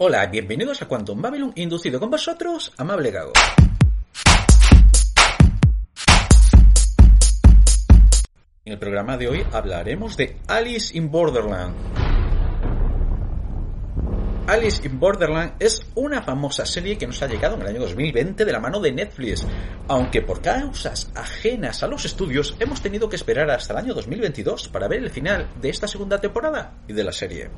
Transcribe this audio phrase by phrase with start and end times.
[0.00, 3.32] Hola, bienvenidos a Quantum Babylon, inducido con vosotros, amable Gago.
[8.64, 11.74] En el programa de hoy hablaremos de Alice in Borderland.
[14.46, 18.44] Alice in Borderland es una famosa serie que nos ha llegado en el año 2020
[18.44, 19.44] de la mano de Netflix,
[19.88, 24.68] aunque por causas ajenas a los estudios hemos tenido que esperar hasta el año 2022
[24.68, 27.50] para ver el final de esta segunda temporada y de la serie.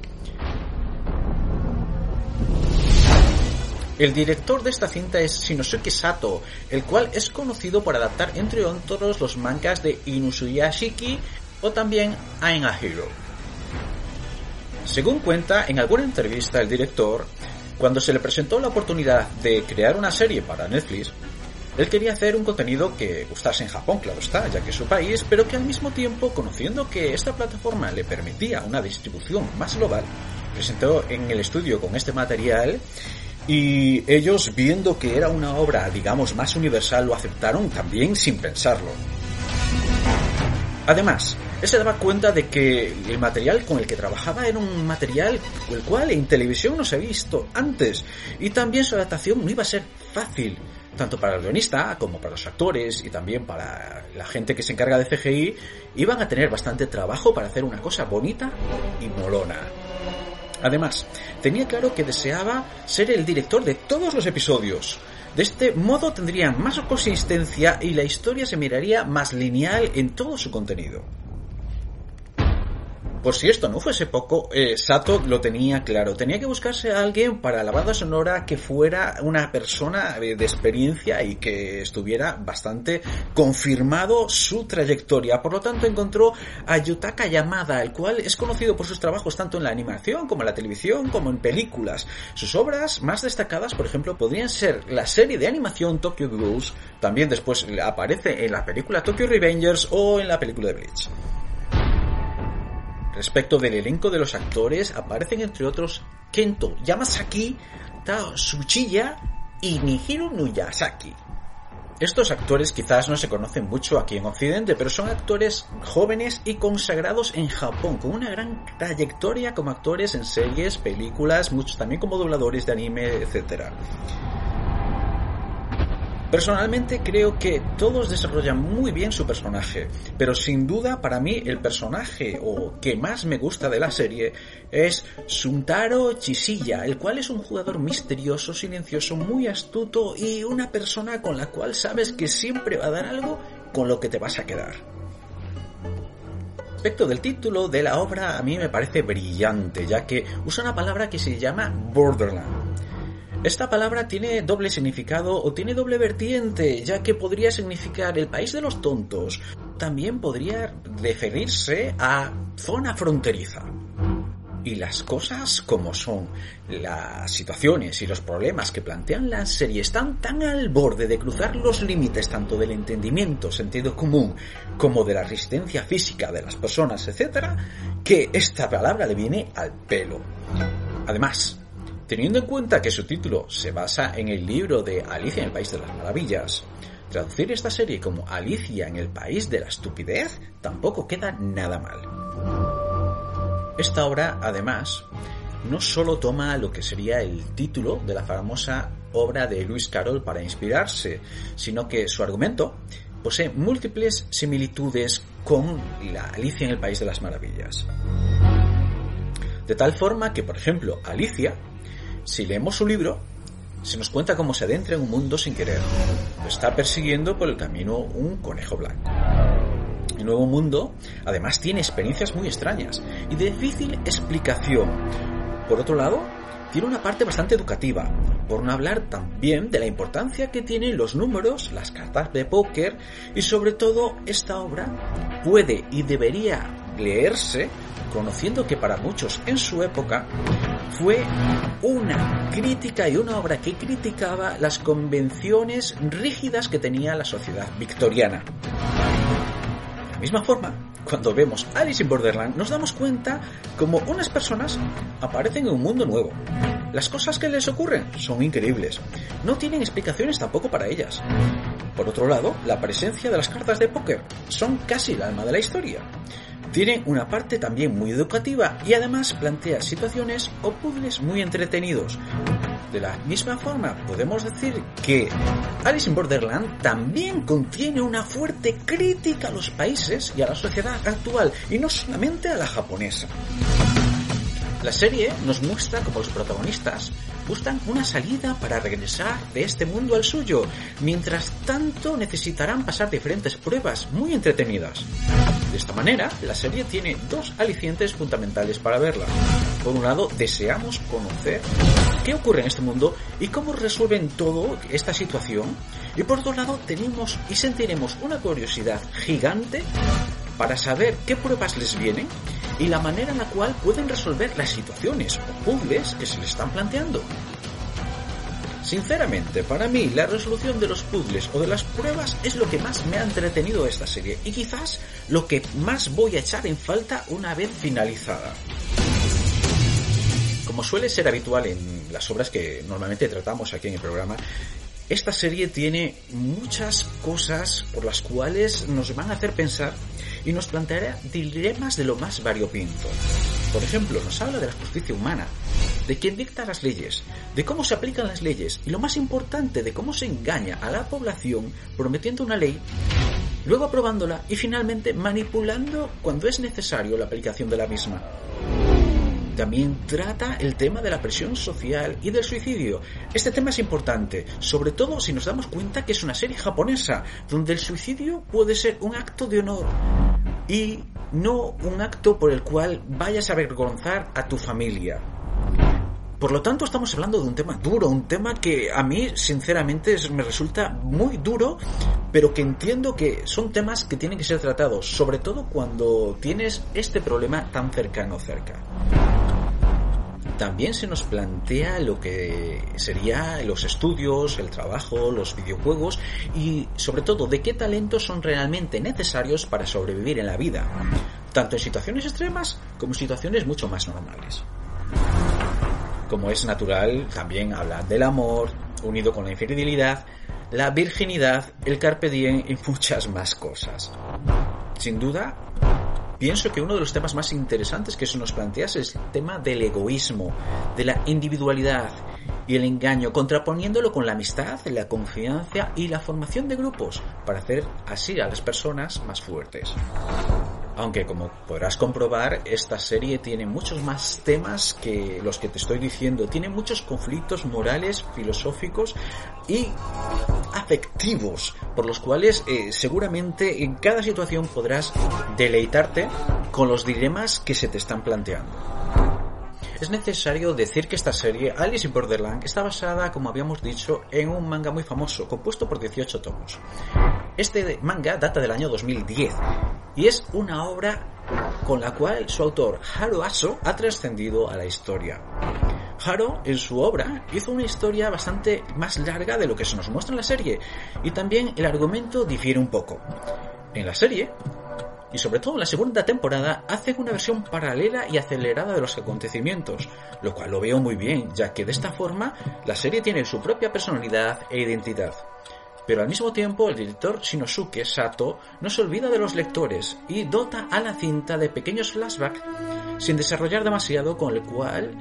[4.00, 8.64] El director de esta cinta es Shinosuke Sato, el cual es conocido por adaptar entre
[8.64, 11.18] otros los mangas de Inuyashiki
[11.61, 13.07] o también I'm Hero.
[14.86, 17.26] Según cuenta en alguna entrevista el director,
[17.76, 21.12] cuando se le presentó la oportunidad de crear una serie para Netflix,
[21.76, 24.87] él quería hacer un contenido que gustase en Japón, claro está, ya que es su
[24.87, 29.76] país, pero que al mismo tiempo, conociendo que esta plataforma le permitía una distribución más
[29.76, 30.04] global,
[30.54, 32.81] presentó en el estudio con este material
[33.50, 38.93] y ellos, viendo que era una obra, digamos, más universal, lo aceptaron también sin pensarlo.
[40.87, 44.87] Además, él se daba cuenta de que el material con el que trabajaba era un
[44.87, 48.05] material el cual en televisión no se ha visto antes
[48.39, 50.56] y también su adaptación no iba a ser fácil,
[50.97, 54.75] tanto para el guionista como para los actores y también para la gente que se
[54.75, 55.56] encarga de CGI,
[55.97, 58.53] iban a tener bastante trabajo para hacer una cosa bonita
[59.01, 59.90] y molona.
[60.62, 61.06] Además,
[61.42, 64.98] tenía claro que deseaba ser el director de todos los episodios.
[65.36, 70.36] De este modo tendría más consistencia y la historia se miraría más lineal en todo
[70.36, 71.03] su contenido.
[73.23, 76.17] Por si esto no fuese poco, eh, Sato lo tenía claro.
[76.17, 81.23] Tenía que buscarse a alguien para la banda sonora que fuera una persona de experiencia
[81.23, 83.03] y que estuviera bastante
[83.35, 85.43] confirmado su trayectoria.
[85.43, 86.33] Por lo tanto, encontró
[86.67, 90.41] a Yutaka Yamada, el cual es conocido por sus trabajos tanto en la animación como
[90.41, 92.07] en la televisión como en películas.
[92.33, 96.62] Sus obras más destacadas, por ejemplo, podrían ser la serie de animación Tokyo Ghoul,
[97.01, 101.11] también después aparece en la película Tokyo Revengers o en la película de Bleach.
[103.20, 106.00] Respecto del elenco de los actores, aparecen entre otros
[106.32, 107.54] Kento Yamasaki,
[108.03, 109.19] Tao Tsuchiya
[109.60, 111.12] y Nihiro Nuyasaki.
[112.00, 116.54] Estos actores quizás no se conocen mucho aquí en Occidente, pero son actores jóvenes y
[116.54, 122.16] consagrados en Japón, con una gran trayectoria como actores en series, películas, muchos también como
[122.16, 123.64] dobladores de anime, etc.
[126.31, 131.59] Personalmente creo que todos desarrollan muy bien su personaje, pero sin duda para mí el
[131.59, 134.33] personaje o que más me gusta de la serie
[134.71, 141.21] es Suntaro Chisilla, el cual es un jugador misterioso, silencioso, muy astuto y una persona
[141.21, 143.41] con la cual sabes que siempre va a dar algo
[143.73, 144.75] con lo que te vas a quedar.
[146.75, 150.77] Respecto del título de la obra a mí me parece brillante, ya que usa una
[150.77, 152.69] palabra que se llama Borderland
[153.43, 158.53] esta palabra tiene doble significado o tiene doble vertiente, ya que podría significar el país
[158.53, 159.41] de los tontos.
[159.78, 163.65] También podría referirse a zona fronteriza.
[164.62, 166.29] Y las cosas como son,
[166.69, 171.56] las situaciones y los problemas que plantean la serie están tan al borde de cruzar
[171.56, 174.34] los límites tanto del entendimiento, sentido común,
[174.77, 177.47] como de la resistencia física de las personas, etc.,
[178.05, 180.21] que esta palabra le viene al pelo.
[181.06, 181.59] Además,
[182.10, 185.53] Teniendo en cuenta que su título se basa en el libro de Alicia en el
[185.53, 186.65] País de las Maravillas,
[187.09, 192.00] traducir esta serie como Alicia en el País de la Estupidez tampoco queda nada mal.
[193.78, 195.04] Esta obra, además,
[195.70, 200.25] no solo toma lo que sería el título de la famosa obra de Lewis Carroll
[200.25, 201.20] para inspirarse,
[201.54, 202.75] sino que su argumento
[203.22, 205.81] posee múltiples similitudes con
[206.12, 207.87] la Alicia en el País de las Maravillas.
[209.65, 211.54] De tal forma que, por ejemplo, Alicia
[212.25, 213.19] si leemos su libro,
[213.82, 215.81] se nos cuenta cómo se adentra en un mundo sin querer.
[216.42, 219.10] Lo está persiguiendo por el camino un conejo blanco.
[220.19, 220.94] El nuevo mundo,
[221.25, 224.91] además, tiene experiencias muy extrañas y de difícil explicación.
[225.66, 226.20] Por otro lado,
[226.72, 228.11] tiene una parte bastante educativa,
[228.49, 232.99] por no hablar también de la importancia que tienen los números, las cartas de póker
[233.34, 236.69] y sobre todo esta obra puede y debería
[236.99, 237.70] leerse
[238.12, 240.26] conociendo que para muchos en su época
[240.91, 241.23] fue
[241.82, 248.43] una crítica y una obra que criticaba las convenciones rígidas que tenía la sociedad victoriana.
[248.43, 250.75] De la misma forma,
[251.05, 253.41] cuando vemos Alice in Borderland nos damos cuenta
[253.77, 254.79] como unas personas
[255.21, 256.31] aparecen en un mundo nuevo.
[256.93, 259.00] Las cosas que les ocurren son increíbles.
[259.44, 261.23] No tienen explicaciones tampoco para ellas.
[261.97, 265.53] Por otro lado, la presencia de las cartas de póker son casi el alma de
[265.53, 266.00] la historia.
[266.72, 272.19] Tiene una parte también muy educativa y además plantea situaciones o puzzles muy entretenidos.
[272.93, 275.28] De la misma forma, podemos decir que
[275.84, 280.96] Alice in Borderland también contiene una fuerte crítica a los países y a la sociedad
[281.06, 283.26] actual, y no solamente a la japonesa.
[284.82, 287.12] La serie nos muestra como los protagonistas
[287.46, 290.62] buscan una salida para regresar de este mundo al suyo.
[291.00, 295.05] Mientras tanto necesitarán pasar diferentes pruebas muy entretenidas.
[295.70, 299.26] De esta manera, la serie tiene dos alicientes fundamentales para verla.
[299.84, 301.61] Por un lado, deseamos conocer
[302.25, 305.76] qué ocurre en este mundo y cómo resuelven todo esta situación.
[306.17, 309.82] Y por otro lado, tenemos y sentiremos una curiosidad gigante
[310.58, 312.26] para saber qué pruebas les vienen
[312.81, 316.49] y la manera en la cual pueden resolver las situaciones o puzzles que se les
[316.49, 317.23] están planteando.
[318.90, 322.81] Sinceramente, para mí la resolución de los puzzles o de las pruebas es lo que
[322.81, 324.98] más me ha entretenido esta serie y quizás
[325.28, 328.52] lo que más voy a echar en falta una vez finalizada.
[330.64, 331.78] Como suele ser habitual en
[332.10, 334.37] las obras que normalmente tratamos aquí en el programa,
[335.08, 339.92] esta serie tiene muchas cosas por las cuales nos van a hacer pensar
[340.44, 343.08] y nos planteará dilemas de lo más variopinto.
[343.72, 345.46] Por ejemplo, nos habla de la justicia humana,
[346.11, 347.23] de quién dicta las leyes,
[347.55, 350.91] de cómo se aplican las leyes y lo más importante, de cómo se engaña a
[350.91, 352.81] la población prometiendo una ley,
[353.65, 358.21] luego aprobándola y finalmente manipulando cuando es necesario la aplicación de la misma.
[359.57, 363.01] También trata el tema de la presión social y del suicidio.
[363.33, 367.23] Este tema es importante, sobre todo si nos damos cuenta que es una serie japonesa,
[367.49, 369.87] donde el suicidio puede ser un acto de honor
[370.67, 375.30] y no un acto por el cual vayas a avergonzar a tu familia.
[376.40, 380.16] Por lo tanto, estamos hablando de un tema duro, un tema que a mí, sinceramente,
[380.31, 381.76] me resulta muy duro,
[382.32, 386.82] pero que entiendo que son temas que tienen que ser tratados, sobre todo cuando tienes
[386.94, 388.72] este problema tan cercano cerca
[390.56, 396.19] también se nos plantea lo que sería los estudios, el trabajo, los videojuegos
[396.54, 400.87] y sobre todo de qué talentos son realmente necesarios para sobrevivir en la vida,
[401.54, 404.62] tanto en situaciones extremas como en situaciones mucho más normales.
[406.31, 408.71] Como es natural, también habla del amor,
[409.03, 410.25] unido con la infidelidad,
[410.71, 414.12] la virginidad, el carpe diem y muchas más cosas.
[414.97, 415.56] Sin duda,
[416.38, 419.59] pienso que uno de los temas más interesantes que se nos plantea es el tema
[419.59, 420.55] del egoísmo,
[420.97, 422.11] de la individualidad
[422.69, 427.59] y el engaño, contraponiéndolo con la amistad, la confianza y la formación de grupos para
[427.59, 429.93] hacer así a las personas más fuertes.
[431.00, 435.99] Aunque como podrás comprobar, esta serie tiene muchos más temas que los que te estoy
[435.99, 436.47] diciendo.
[436.47, 439.17] Tiene muchos conflictos morales, filosóficos
[439.67, 439.88] y
[440.75, 445.14] afectivos, por los cuales eh, seguramente en cada situación podrás
[445.56, 446.29] deleitarte
[446.70, 449.00] con los dilemas que se te están planteando.
[450.00, 454.49] Es necesario decir que esta serie, Alice in Borderland, está basada, como habíamos dicho, en
[454.49, 456.79] un manga muy famoso, compuesto por 18 tomos.
[457.55, 459.55] Este manga data del año 2010
[460.17, 461.43] y es una obra
[461.87, 465.43] con la cual su autor, Haro Aso, ha trascendido a la historia.
[466.25, 470.08] Haro, en su obra, hizo una historia bastante más larga de lo que se nos
[470.08, 470.79] muestra en la serie,
[471.23, 473.20] y también el argumento difiere un poco.
[473.93, 474.50] En la serie,
[475.32, 480.09] y sobre todo la segunda temporada hacen una versión paralela y acelerada de los acontecimientos,
[480.43, 482.55] lo cual lo veo muy bien, ya que de esta forma
[482.85, 485.35] la serie tiene su propia personalidad e identidad.
[486.07, 490.45] Pero al mismo tiempo el director Shinosuke Sato no se olvida de los lectores y
[490.45, 492.61] dota a la cinta de pequeños flashbacks
[493.19, 495.14] sin desarrollar demasiado con el cual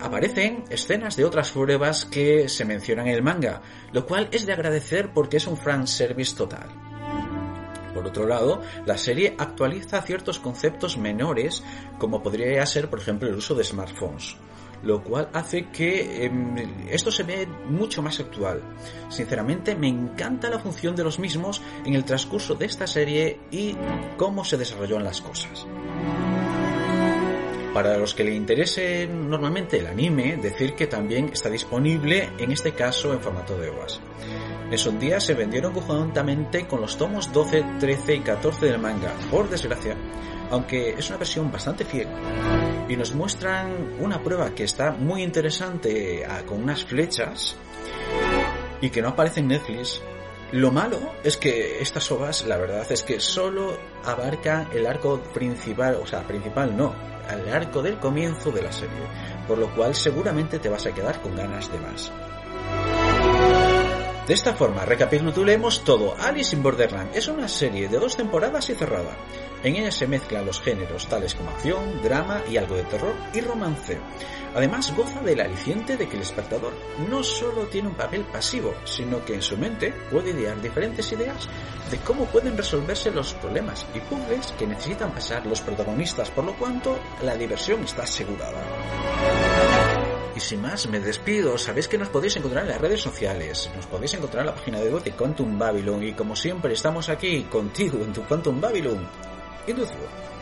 [0.00, 3.60] aparecen escenas de otras pruebas que se mencionan en el manga,
[3.92, 6.89] lo cual es de agradecer porque es un fan service total.
[7.94, 11.62] Por otro lado, la serie actualiza ciertos conceptos menores,
[11.98, 14.36] como podría ser, por ejemplo, el uso de smartphones,
[14.82, 16.56] lo cual hace que em,
[16.90, 18.62] esto se ve mucho más actual.
[19.08, 23.76] Sinceramente, me encanta la función de los mismos en el transcurso de esta serie y
[24.16, 25.66] cómo se desarrollaron las cosas.
[27.74, 32.72] Para los que le interese normalmente el anime, decir que también está disponible, en este
[32.72, 34.00] caso en formato de OVAs.
[34.70, 39.48] Esos días se vendieron conjuntamente con los tomos 12, 13 y 14 del manga, por
[39.48, 39.96] desgracia,
[40.50, 42.06] aunque es una versión bastante fiel.
[42.88, 47.56] Y nos muestran una prueba que está muy interesante ah, con unas flechas
[48.80, 50.00] y que no aparece en Netflix.
[50.52, 55.98] Lo malo es que estas ovas, la verdad es que solo abarcan el arco principal,
[56.00, 56.94] o sea, principal no,
[57.28, 59.02] al arco del comienzo de la serie,
[59.48, 62.12] por lo cual seguramente te vas a quedar con ganas de más.
[64.30, 66.14] De esta forma, recapitulemos todo.
[66.20, 69.16] Alice in Borderland es una serie de dos temporadas y cerrada.
[69.64, 73.40] En ella se mezclan los géneros tales como acción, drama y algo de terror y
[73.40, 73.98] romance.
[74.54, 76.72] Además, goza del aliciente de que el espectador
[77.08, 81.48] no solo tiene un papel pasivo, sino que en su mente puede idear diferentes ideas
[81.90, 86.54] de cómo pueden resolverse los problemas y puzzles que necesitan pasar los protagonistas, por lo
[86.54, 88.62] cuanto la diversión está asegurada.
[90.40, 91.58] Y sin más, me despido.
[91.58, 93.70] Sabéis que nos podéis encontrar en las redes sociales.
[93.76, 96.02] Nos podéis encontrar en la página de web de Quantum Babylon.
[96.02, 99.06] Y como siempre, estamos aquí contigo en tu Quantum Babylon.
[99.66, 100.39] Induzio.